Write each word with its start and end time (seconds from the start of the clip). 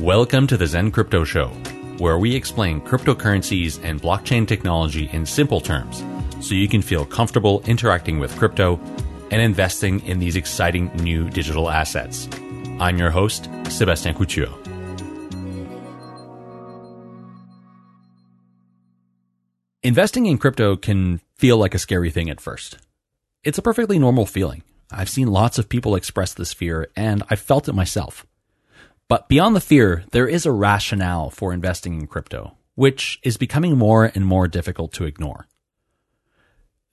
Welcome 0.00 0.46
to 0.46 0.56
the 0.56 0.68
Zen 0.68 0.92
Crypto 0.92 1.24
Show, 1.24 1.48
where 1.98 2.18
we 2.18 2.32
explain 2.32 2.80
cryptocurrencies 2.80 3.82
and 3.82 4.00
blockchain 4.00 4.46
technology 4.46 5.10
in 5.12 5.26
simple 5.26 5.60
terms 5.60 6.04
so 6.40 6.54
you 6.54 6.68
can 6.68 6.82
feel 6.82 7.04
comfortable 7.04 7.64
interacting 7.66 8.20
with 8.20 8.36
crypto 8.38 8.78
and 9.32 9.42
investing 9.42 9.98
in 10.06 10.20
these 10.20 10.36
exciting 10.36 10.86
new 11.02 11.28
digital 11.28 11.68
assets. 11.68 12.28
I'm 12.78 12.96
your 12.96 13.10
host, 13.10 13.50
Sebastien 13.68 14.14
Couture. 14.14 14.54
Investing 19.82 20.26
in 20.26 20.38
crypto 20.38 20.76
can 20.76 21.20
feel 21.34 21.56
like 21.56 21.74
a 21.74 21.78
scary 21.80 22.12
thing 22.12 22.30
at 22.30 22.40
first. 22.40 22.78
It's 23.42 23.58
a 23.58 23.62
perfectly 23.62 23.98
normal 23.98 24.26
feeling. 24.26 24.62
I've 24.92 25.10
seen 25.10 25.26
lots 25.26 25.58
of 25.58 25.68
people 25.68 25.96
express 25.96 26.34
this 26.34 26.54
fear, 26.54 26.88
and 26.94 27.24
I've 27.28 27.40
felt 27.40 27.68
it 27.68 27.74
myself. 27.74 28.27
But 29.08 29.26
beyond 29.26 29.56
the 29.56 29.60
fear, 29.60 30.04
there 30.10 30.28
is 30.28 30.44
a 30.44 30.52
rationale 30.52 31.30
for 31.30 31.54
investing 31.54 31.94
in 31.94 32.06
crypto, 32.06 32.58
which 32.74 33.18
is 33.22 33.38
becoming 33.38 33.78
more 33.78 34.04
and 34.04 34.26
more 34.26 34.46
difficult 34.46 34.92
to 34.94 35.04
ignore. 35.04 35.48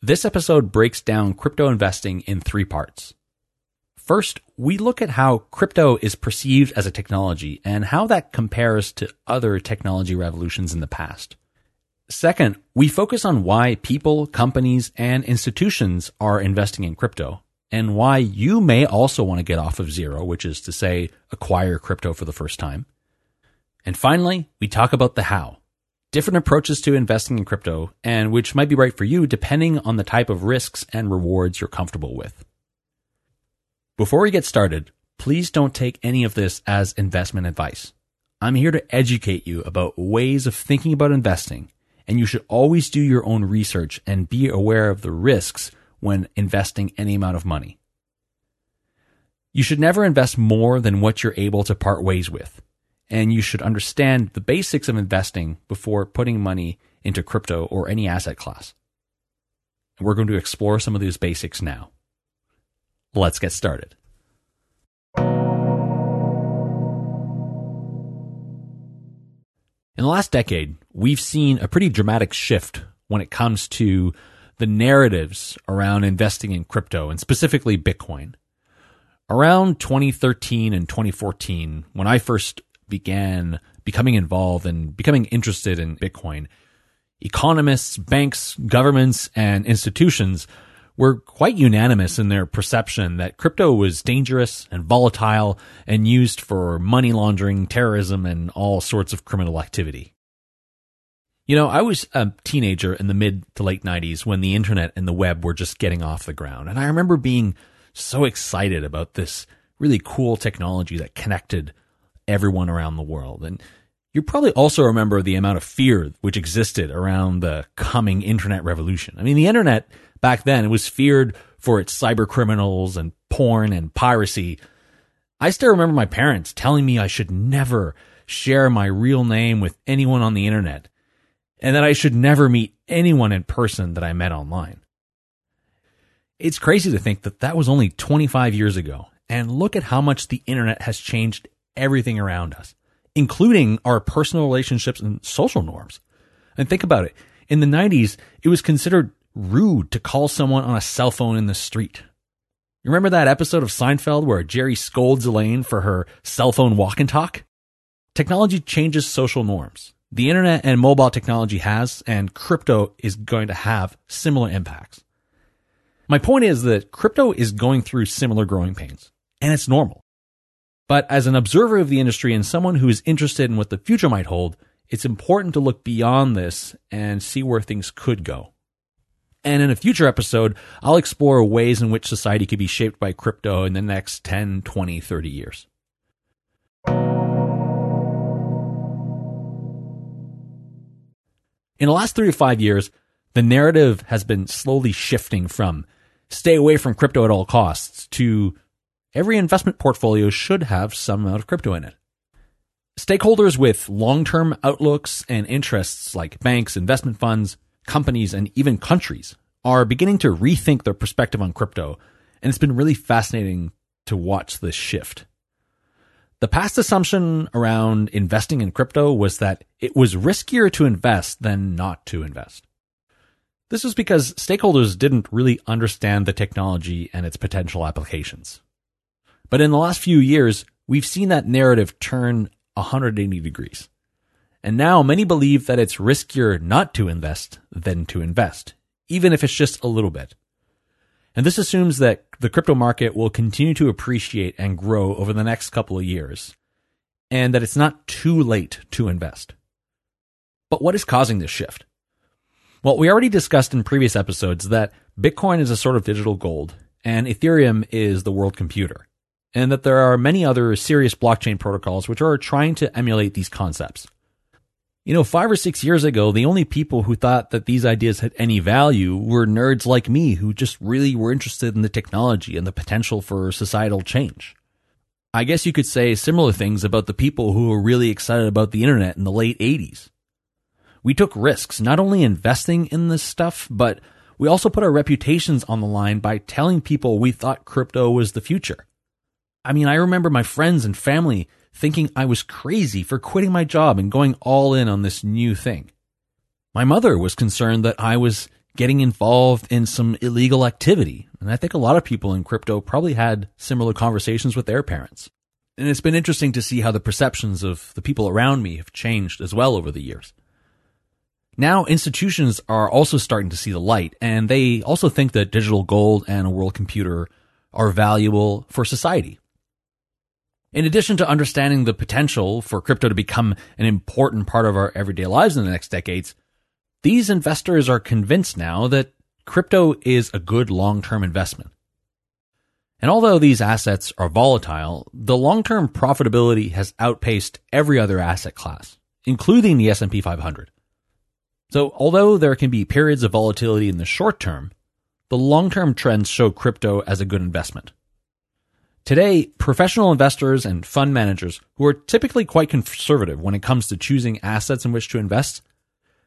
This 0.01 0.23
episode 0.23 0.71
breaks 0.71 1.01
down 1.01 1.33
crypto 1.33 1.67
investing 1.67 2.21
in 2.21 2.39
three 2.39 2.63
parts. 2.63 3.13
First, 3.97 4.39
we 4.55 4.77
look 4.77 5.01
at 5.01 5.09
how 5.09 5.39
crypto 5.51 5.97
is 6.01 6.15
perceived 6.15 6.71
as 6.77 6.85
a 6.85 6.91
technology 6.91 7.59
and 7.65 7.83
how 7.83 8.07
that 8.07 8.31
compares 8.31 8.93
to 8.93 9.13
other 9.27 9.59
technology 9.59 10.15
revolutions 10.15 10.73
in 10.73 10.79
the 10.79 10.87
past. 10.87 11.35
Second, 12.07 12.55
we 12.73 12.87
focus 12.87 13.25
on 13.25 13.43
why 13.43 13.75
people, 13.75 14.27
companies, 14.27 14.91
and 14.95 15.25
institutions 15.25 16.11
are 16.21 16.39
investing 16.39 16.85
in 16.85 16.95
crypto 16.95 17.41
and 17.75 17.93
why 17.93 18.19
you 18.19 18.61
may 18.61 18.85
also 18.85 19.21
want 19.21 19.39
to 19.39 19.43
get 19.43 19.59
off 19.59 19.81
of 19.81 19.91
zero, 19.91 20.23
which 20.23 20.45
is 20.45 20.61
to 20.61 20.71
say, 20.71 21.09
acquire 21.31 21.77
crypto 21.77 22.13
for 22.13 22.23
the 22.23 22.31
first 22.31 22.57
time. 22.57 22.85
And 23.85 23.97
finally, 23.97 24.49
we 24.61 24.69
talk 24.69 24.93
about 24.93 25.15
the 25.15 25.23
how, 25.23 25.57
different 26.13 26.37
approaches 26.37 26.79
to 26.79 26.93
investing 26.93 27.37
in 27.37 27.43
crypto 27.43 27.91
and 28.01 28.31
which 28.31 28.55
might 28.55 28.69
be 28.69 28.75
right 28.75 28.95
for 28.95 29.03
you 29.03 29.27
depending 29.27 29.77
on 29.79 29.97
the 29.97 30.05
type 30.05 30.29
of 30.29 30.45
risks 30.45 30.85
and 30.93 31.11
rewards 31.11 31.59
you're 31.59 31.67
comfortable 31.67 32.15
with. 32.15 32.45
Before 33.97 34.21
we 34.21 34.31
get 34.31 34.45
started, 34.45 34.91
please 35.17 35.51
don't 35.51 35.75
take 35.75 35.99
any 36.01 36.23
of 36.23 36.33
this 36.33 36.61
as 36.65 36.93
investment 36.93 37.45
advice. 37.45 37.91
I'm 38.39 38.55
here 38.55 38.71
to 38.71 38.95
educate 38.95 39.45
you 39.45 39.59
about 39.63 39.97
ways 39.97 40.47
of 40.47 40.55
thinking 40.55 40.93
about 40.93 41.11
investing 41.11 41.73
and 42.07 42.19
you 42.19 42.25
should 42.25 42.45
always 42.47 42.89
do 42.89 43.01
your 43.01 43.25
own 43.25 43.43
research 43.43 43.99
and 44.07 44.29
be 44.29 44.47
aware 44.47 44.89
of 44.89 45.01
the 45.01 45.11
risks 45.11 45.71
when 45.99 46.27
investing 46.35 46.91
any 46.97 47.15
amount 47.15 47.35
of 47.35 47.45
money. 47.45 47.79
You 49.53 49.63
should 49.63 49.79
never 49.79 50.03
invest 50.03 50.37
more 50.37 50.79
than 50.81 50.99
what 50.99 51.23
you're 51.23 51.33
able 51.37 51.63
to 51.63 51.75
part 51.75 52.03
ways 52.03 52.29
with. 52.29 52.61
And 53.09 53.31
you 53.31 53.41
should 53.41 53.61
understand 53.61 54.31
the 54.33 54.41
basics 54.41 54.89
of 54.89 54.97
investing 54.97 55.57
before 55.67 56.05
putting 56.05 56.41
money 56.41 56.79
into 57.03 57.23
crypto 57.23 57.65
or 57.65 57.87
any 57.87 58.07
asset 58.07 58.35
class. 58.35 58.73
And 59.97 60.05
we're 60.05 60.15
going 60.15 60.27
to 60.27 60.35
explore 60.35 60.79
some 60.79 60.95
of 60.95 61.01
these 61.01 61.17
basics 61.17 61.61
now. 61.61 61.91
Let's 63.13 63.39
get 63.39 63.53
started. 63.53 63.95
In 69.97 70.03
the 70.03 70.09
last 70.09 70.31
decade, 70.31 70.75
we've 70.91 71.21
seen 71.21 71.59
a 71.59 71.69
pretty 71.69 71.87
dramatic 71.87 72.33
shift 72.33 72.83
when 73.07 73.21
it 73.21 73.31
comes 73.31 73.69
to 73.69 74.13
the 74.57 74.65
narratives 74.65 75.57
around 75.67 76.03
investing 76.03 76.51
in 76.51 76.63
crypto 76.63 77.09
and 77.09 77.19
specifically 77.19 77.77
Bitcoin. 77.77 78.35
Around 79.29 79.79
2013 79.79 80.73
and 80.73 80.87
2014, 80.87 81.85
when 81.93 82.07
I 82.07 82.19
first 82.19 82.61
began 82.87 83.59
becoming 83.83 84.13
involved 84.15 84.65
and 84.65 84.95
becoming 84.95 85.25
interested 85.25 85.79
in 85.79 85.97
Bitcoin, 85.97 86.47
economists, 87.21 87.97
banks, 87.97 88.55
governments, 88.55 89.29
and 89.35 89.65
institutions 89.65 90.47
were 90.97 91.17
quite 91.17 91.55
unanimous 91.57 92.19
in 92.19 92.29
their 92.29 92.45
perception 92.45 93.17
that 93.17 93.37
crypto 93.37 93.73
was 93.73 94.01
dangerous 94.01 94.67
and 94.71 94.83
volatile 94.83 95.59
and 95.85 96.07
used 96.07 96.39
for 96.39 96.79
money 96.79 97.11
laundering, 97.11 97.67
terrorism, 97.67 98.25
and 98.25 98.49
all 98.51 98.79
sorts 98.79 99.11
of 99.11 99.25
criminal 99.25 99.59
activity. 99.59 100.14
You 101.47 101.55
know, 101.55 101.67
I 101.67 101.81
was 101.83 102.07
a 102.13 102.31
teenager 102.43 102.95
in 102.95 103.07
the 103.07 103.13
mid 103.13 103.43
to 103.55 103.63
late 103.63 103.83
90s 103.83 104.25
when 104.25 104.41
the 104.41 104.55
internet 104.55 104.91
and 104.95 105.07
the 105.07 105.13
web 105.13 105.45
were 105.45 105.53
just 105.53 105.77
getting 105.77 106.01
off 106.01 106.25
the 106.25 106.33
ground. 106.33 106.69
And 106.69 106.79
I 106.79 106.85
remember 106.85 107.17
being 107.17 107.55
so 107.93 108.25
excited 108.25 108.83
about 108.83 109.13
this 109.13 109.45
really 109.77 110.01
cool 110.03 110.37
technology 110.37 110.97
that 110.97 111.13
connected 111.13 111.71
everyone 112.27 112.69
around 112.69 112.95
the 112.95 113.03
world. 113.03 113.43
And 113.43 113.61
you 114.11 114.23
probably 114.23 114.53
also 114.53 114.81
remember 114.83 115.21
the 115.21 115.35
amount 115.35 115.57
of 115.57 115.63
fear 115.63 116.11
which 116.21 116.37
existed 116.37 116.89
around 116.89 117.41
the 117.41 117.65
coming 117.75 118.23
internet 118.23 118.63
revolution. 118.63 119.15
I 119.19 119.23
mean, 119.23 119.35
the 119.35 119.47
internet 119.47 119.87
back 120.21 120.45
then, 120.45 120.65
it 120.65 120.69
was 120.69 120.87
feared 120.87 121.35
for 121.59 121.79
its 121.79 121.95
cyber 121.95 122.27
criminals 122.27 122.97
and 122.97 123.11
porn 123.29 123.71
and 123.71 123.93
piracy. 123.93 124.59
I 125.39 125.51
still 125.51 125.69
remember 125.69 125.93
my 125.93 126.05
parents 126.05 126.53
telling 126.53 126.85
me 126.85 126.97
I 126.97 127.07
should 127.07 127.29
never 127.29 127.93
share 128.25 128.69
my 128.71 128.85
real 128.85 129.23
name 129.23 129.59
with 129.59 129.77
anyone 129.85 130.23
on 130.23 130.33
the 130.33 130.47
internet 130.47 130.87
and 131.59 131.75
that 131.75 131.83
I 131.83 131.93
should 131.93 132.15
never 132.15 132.49
meet 132.49 132.75
anyone 132.87 133.31
in 133.31 133.43
person 133.43 133.93
that 133.93 134.03
I 134.03 134.13
met 134.13 134.31
online. 134.31 134.81
It's 136.37 136.59
crazy 136.59 136.91
to 136.91 136.99
think 136.99 137.21
that 137.21 137.39
that 137.39 137.55
was 137.55 137.69
only 137.69 137.89
25 137.89 138.53
years 138.53 138.75
ago. 138.75 139.07
And 139.29 139.51
look 139.51 139.75
at 139.75 139.83
how 139.83 140.01
much 140.01 140.27
the 140.27 140.43
internet 140.45 140.83
has 140.83 140.99
changed 140.99 141.47
everything 141.75 142.19
around 142.19 142.53
us, 142.53 142.75
including 143.15 143.79
our 143.83 143.99
personal 143.99 144.45
relationships 144.45 144.99
and 144.99 145.23
social 145.25 145.63
norms. 145.63 145.99
And 146.57 146.69
think 146.69 146.83
about 146.83 147.05
it. 147.05 147.15
In 147.47 147.59
the 147.59 147.65
90s, 147.65 148.17
it 148.43 148.49
was 148.49 148.61
considered 148.61 149.11
rude 149.33 149.91
to 149.91 149.99
call 149.99 150.27
someone 150.27 150.63
on 150.63 150.75
a 150.75 150.81
cell 150.81 151.11
phone 151.11 151.37
in 151.37 151.47
the 151.47 151.55
street. 151.55 152.03
You 152.83 152.91
remember 152.91 153.09
that 153.09 153.27
episode 153.27 153.63
of 153.63 153.69
Seinfeld 153.69 154.25
where 154.25 154.43
Jerry 154.43 154.75
scolds 154.75 155.25
Elaine 155.25 155.63
for 155.63 155.81
her 155.81 156.05
cell 156.21 156.51
phone 156.51 156.77
walk 156.77 156.99
and 156.99 157.09
talk? 157.09 157.43
Technology 158.13 158.59
changes 158.59 159.07
social 159.07 159.43
norms. 159.43 159.94
The 160.15 160.29
internet 160.29 160.61
and 160.63 160.79
mobile 160.79 161.09
technology 161.09 161.57
has, 161.57 162.01
and 162.07 162.33
crypto 162.33 162.93
is 162.97 163.17
going 163.17 163.49
to 163.49 163.53
have 163.53 163.97
similar 164.07 164.49
impacts. 164.49 165.03
My 166.07 166.19
point 166.19 166.45
is 166.45 166.63
that 166.63 166.89
crypto 166.89 167.33
is 167.33 167.51
going 167.51 167.81
through 167.81 168.05
similar 168.05 168.45
growing 168.45 168.75
pains, 168.75 169.11
and 169.41 169.51
it's 169.51 169.67
normal. 169.67 170.05
But 170.87 171.05
as 171.11 171.27
an 171.27 171.35
observer 171.35 171.79
of 171.79 171.89
the 171.89 171.99
industry 171.99 172.33
and 172.33 172.45
someone 172.45 172.75
who 172.75 172.87
is 172.87 173.03
interested 173.05 173.51
in 173.51 173.57
what 173.57 173.69
the 173.71 173.77
future 173.77 174.07
might 174.07 174.27
hold, 174.27 174.55
it's 174.87 175.03
important 175.03 175.53
to 175.55 175.59
look 175.59 175.83
beyond 175.83 176.37
this 176.37 176.77
and 176.89 177.21
see 177.21 177.43
where 177.43 177.61
things 177.61 177.91
could 177.91 178.23
go. 178.23 178.53
And 179.43 179.61
in 179.61 179.69
a 179.69 179.75
future 179.75 180.07
episode, 180.07 180.55
I'll 180.81 180.95
explore 180.95 181.43
ways 181.43 181.81
in 181.81 181.91
which 181.91 182.07
society 182.07 182.45
could 182.45 182.59
be 182.59 182.67
shaped 182.67 183.01
by 183.01 183.11
crypto 183.11 183.65
in 183.65 183.73
the 183.73 183.81
next 183.81 184.23
10, 184.23 184.61
20, 184.61 185.01
30 185.01 185.29
years. 185.29 185.67
In 191.77 191.87
the 191.87 191.93
last 191.93 192.15
three 192.15 192.27
to 192.27 192.31
five 192.31 192.61
years, 192.61 192.89
the 193.33 193.43
narrative 193.43 194.01
has 194.07 194.23
been 194.23 194.47
slowly 194.47 194.91
shifting 194.93 195.47
from 195.47 195.85
stay 196.29 196.55
away 196.55 196.77
from 196.77 196.93
crypto 196.93 197.25
at 197.25 197.31
all 197.31 197.45
costs 197.45 198.07
to 198.07 198.55
every 199.13 199.37
investment 199.37 199.77
portfolio 199.77 200.29
should 200.29 200.63
have 200.63 200.95
some 200.95 201.25
amount 201.25 201.41
of 201.41 201.47
crypto 201.47 201.73
in 201.73 201.83
it. 201.83 201.95
Stakeholders 202.97 203.57
with 203.57 203.89
long-term 203.89 204.57
outlooks 204.63 205.25
and 205.27 205.45
interests 205.47 206.15
like 206.15 206.39
banks, 206.39 206.77
investment 206.77 207.19
funds, 207.19 207.57
companies, 207.85 208.33
and 208.33 208.49
even 208.55 208.77
countries 208.77 209.35
are 209.65 209.83
beginning 209.83 210.17
to 210.19 210.33
rethink 210.33 210.83
their 210.83 210.93
perspective 210.93 211.41
on 211.41 211.51
crypto. 211.51 211.99
And 212.41 212.49
it's 212.49 212.57
been 212.57 212.75
really 212.75 212.93
fascinating 212.93 213.73
to 214.05 214.15
watch 214.15 214.59
this 214.59 214.75
shift. 214.75 215.25
The 216.41 216.47
past 216.49 216.77
assumption 216.77 217.49
around 217.53 218.09
investing 218.09 218.61
in 218.61 218.71
crypto 218.71 219.13
was 219.13 219.37
that 219.37 219.63
it 219.79 219.95
was 219.95 220.15
riskier 220.15 220.71
to 220.73 220.85
invest 220.85 221.41
than 221.41 221.75
not 221.75 222.05
to 222.07 222.23
invest. 222.23 222.67
This 223.69 223.83
was 223.83 223.95
because 223.95 224.33
stakeholders 224.33 224.97
didn't 224.97 225.27
really 225.31 225.59
understand 225.65 226.25
the 226.25 226.33
technology 226.33 227.09
and 227.13 227.25
its 227.25 227.37
potential 227.37 227.87
applications. 227.87 228.61
But 229.49 229.61
in 229.61 229.71
the 229.71 229.77
last 229.77 229.99
few 229.99 230.19
years, 230.19 230.65
we've 230.87 231.05
seen 231.05 231.29
that 231.29 231.47
narrative 231.47 231.99
turn 231.99 232.49
180 232.73 233.39
degrees. 233.39 233.89
And 234.61 234.77
now 234.77 235.03
many 235.03 235.23
believe 235.23 235.67
that 235.67 235.79
it's 235.79 235.97
riskier 235.97 236.61
not 236.61 236.93
to 236.95 237.07
invest 237.07 237.59
than 237.71 238.05
to 238.07 238.21
invest, 238.21 238.73
even 239.07 239.31
if 239.31 239.43
it's 239.43 239.53
just 239.53 239.83
a 239.83 239.87
little 239.87 240.09
bit. 240.09 240.35
And 241.35 241.45
this 241.45 241.57
assumes 241.57 241.97
that 241.97 242.25
the 242.39 242.49
crypto 242.49 242.75
market 242.75 243.15
will 243.15 243.29
continue 243.29 243.73
to 243.73 243.89
appreciate 243.89 244.55
and 244.57 244.77
grow 244.77 245.15
over 245.15 245.33
the 245.33 245.43
next 245.43 245.71
couple 245.71 245.97
of 245.97 246.05
years, 246.05 246.55
and 247.29 247.53
that 247.53 247.61
it's 247.63 247.75
not 247.75 248.07
too 248.07 248.41
late 248.41 248.79
to 248.91 249.09
invest. 249.09 249.53
But 250.69 250.81
what 250.81 250.95
is 250.95 251.03
causing 251.03 251.39
this 251.39 251.51
shift? 251.51 251.85
Well, 252.83 252.97
we 252.97 253.09
already 253.11 253.29
discussed 253.29 253.73
in 253.73 253.83
previous 253.83 254.15
episodes 254.15 254.69
that 254.69 254.93
Bitcoin 255.19 255.59
is 255.59 255.71
a 255.71 255.77
sort 255.77 255.95
of 255.95 256.05
digital 256.05 256.35
gold, 256.35 256.75
and 257.03 257.27
Ethereum 257.27 257.85
is 257.91 258.23
the 258.23 258.31
world 258.31 258.55
computer. 258.55 259.07
and 259.55 259.71
that 259.71 259.83
there 259.83 259.97
are 259.97 260.17
many 260.17 260.45
other 260.45 260.75
serious 260.75 261.15
blockchain 261.15 261.57
protocols 261.57 262.09
which 262.09 262.21
are 262.21 262.37
trying 262.37 262.75
to 262.75 262.95
emulate 262.95 263.33
these 263.33 263.49
concepts. 263.49 264.05
You 265.05 265.13
know, 265.13 265.23
five 265.23 265.51
or 265.51 265.55
six 265.55 265.83
years 265.83 266.03
ago, 266.03 266.31
the 266.31 266.45
only 266.45 266.65
people 266.65 267.03
who 267.03 267.13
thought 267.13 267.51
that 267.51 267.67
these 267.67 267.85
ideas 267.85 268.21
had 268.21 268.33
any 268.37 268.57
value 268.57 269.15
were 269.15 269.45
nerds 269.45 269.85
like 269.85 270.09
me 270.09 270.33
who 270.33 270.51
just 270.51 270.81
really 270.81 271.15
were 271.15 271.31
interested 271.31 271.75
in 271.75 271.83
the 271.83 271.89
technology 271.89 272.57
and 272.57 272.65
the 272.65 272.71
potential 272.71 273.21
for 273.21 273.51
societal 273.51 274.01
change. 274.01 274.55
I 275.31 275.43
guess 275.43 275.63
you 275.63 275.73
could 275.73 275.85
say 275.85 276.15
similar 276.15 276.51
things 276.51 276.83
about 276.83 277.05
the 277.05 277.13
people 277.13 277.53
who 277.53 277.69
were 277.69 277.79
really 277.79 278.09
excited 278.09 278.47
about 278.47 278.71
the 278.71 278.81
internet 278.81 279.15
in 279.15 279.25
the 279.25 279.31
late 279.31 279.59
80s. 279.59 280.09
We 281.03 281.13
took 281.13 281.35
risks, 281.35 281.79
not 281.79 281.99
only 281.99 282.23
investing 282.23 282.87
in 282.87 283.09
this 283.09 283.21
stuff, 283.21 283.67
but 283.69 283.99
we 284.39 284.47
also 284.47 284.71
put 284.71 284.83
our 284.83 284.91
reputations 284.91 285.63
on 285.65 285.81
the 285.81 285.87
line 285.87 286.17
by 286.17 286.39
telling 286.39 286.81
people 286.81 287.19
we 287.19 287.31
thought 287.31 287.63
crypto 287.63 288.09
was 288.09 288.31
the 288.31 288.41
future. 288.41 288.87
I 289.63 289.71
mean, 289.71 289.87
I 289.87 289.95
remember 289.95 290.31
my 290.31 290.41
friends 290.41 290.83
and 290.83 290.97
family 290.97 291.47
thinking 291.75 292.09
I 292.15 292.25
was 292.25 292.41
crazy 292.41 293.03
for 293.03 293.19
quitting 293.19 293.51
my 293.51 293.65
job 293.65 293.99
and 293.99 294.11
going 294.11 294.35
all 294.41 294.73
in 294.73 294.87
on 294.87 295.01
this 295.01 295.23
new 295.23 295.53
thing. 295.53 295.91
My 296.73 296.85
mother 296.85 297.17
was 297.17 297.35
concerned 297.35 297.83
that 297.85 297.99
I 297.99 298.17
was 298.17 298.49
getting 298.77 299.01
involved 299.01 299.71
in 299.71 299.85
some 299.85 300.17
illegal 300.21 300.65
activity. 300.65 301.27
And 301.39 301.51
I 301.51 301.57
think 301.57 301.73
a 301.73 301.77
lot 301.77 301.95
of 301.95 302.03
people 302.03 302.33
in 302.33 302.43
crypto 302.43 302.81
probably 302.81 303.13
had 303.13 303.49
similar 303.57 303.93
conversations 303.93 304.55
with 304.55 304.65
their 304.65 304.83
parents. 304.83 305.29
And 305.77 305.87
it's 305.87 306.01
been 306.01 306.15
interesting 306.15 306.53
to 306.53 306.61
see 306.61 306.81
how 306.81 306.91
the 306.91 306.99
perceptions 306.99 307.63
of 307.63 307.93
the 307.95 308.01
people 308.01 308.27
around 308.27 308.63
me 308.63 308.77
have 308.77 308.93
changed 308.93 309.41
as 309.41 309.53
well 309.53 309.75
over 309.75 309.91
the 309.91 310.01
years. 310.01 310.33
Now 311.57 311.85
institutions 311.85 312.59
are 312.67 312.89
also 312.89 313.17
starting 313.17 313.49
to 313.49 313.57
see 313.57 313.71
the 313.71 313.79
light 313.79 314.15
and 314.21 314.49
they 314.49 314.81
also 314.81 315.09
think 315.09 315.33
that 315.33 315.51
digital 315.51 315.83
gold 315.83 316.25
and 316.27 316.47
a 316.47 316.49
world 316.49 316.73
computer 316.73 317.27
are 317.73 317.91
valuable 317.91 318.65
for 318.69 318.85
society. 318.85 319.39
In 320.75 320.83
addition 320.83 321.15
to 321.17 321.29
understanding 321.29 321.85
the 321.85 321.93
potential 321.93 322.61
for 322.61 322.81
crypto 322.81 323.07
to 323.07 323.15
become 323.15 323.55
an 323.77 323.85
important 323.85 324.45
part 324.45 324.65
of 324.65 324.75
our 324.75 324.91
everyday 324.93 325.25
lives 325.25 325.55
in 325.55 325.63
the 325.63 325.71
next 325.71 325.87
decades, 325.87 326.35
these 327.01 327.29
investors 327.29 327.87
are 327.87 327.97
convinced 327.97 328.57
now 328.57 328.89
that 328.89 329.13
crypto 329.45 329.95
is 330.01 330.29
a 330.33 330.39
good 330.39 330.69
long-term 330.69 331.23
investment. 331.23 331.71
And 332.99 333.09
although 333.09 333.39
these 333.39 333.61
assets 333.61 334.11
are 334.17 334.27
volatile, 334.27 335.09
the 335.13 335.37
long-term 335.37 335.87
profitability 335.87 336.73
has 336.73 336.93
outpaced 336.99 337.59
every 337.71 337.97
other 337.97 338.19
asset 338.19 338.55
class, 338.55 338.97
including 339.25 339.77
the 339.77 339.89
S&P 339.89 340.19
500. 340.19 340.71
So 341.71 341.93
although 341.95 342.37
there 342.37 342.55
can 342.57 342.69
be 342.69 342.83
periods 342.83 343.23
of 343.23 343.31
volatility 343.31 343.87
in 343.87 343.97
the 343.97 344.03
short 344.03 344.41
term, 344.41 344.73
the 345.29 345.37
long-term 345.37 345.93
trends 345.93 346.27
show 346.27 346.51
crypto 346.51 346.99
as 347.07 347.21
a 347.21 347.25
good 347.25 347.41
investment. 347.41 347.93
Today, 349.05 349.51
professional 349.59 350.11
investors 350.11 350.65
and 350.65 350.83
fund 350.83 351.13
managers 351.13 351.61
who 351.75 351.85
are 351.85 351.93
typically 351.93 352.43
quite 352.43 352.69
conservative 352.69 353.39
when 353.39 353.53
it 353.53 353.61
comes 353.61 353.87
to 353.87 353.97
choosing 353.97 354.39
assets 354.41 354.83
in 354.83 354.91
which 354.91 355.09
to 355.09 355.19
invest, 355.19 355.61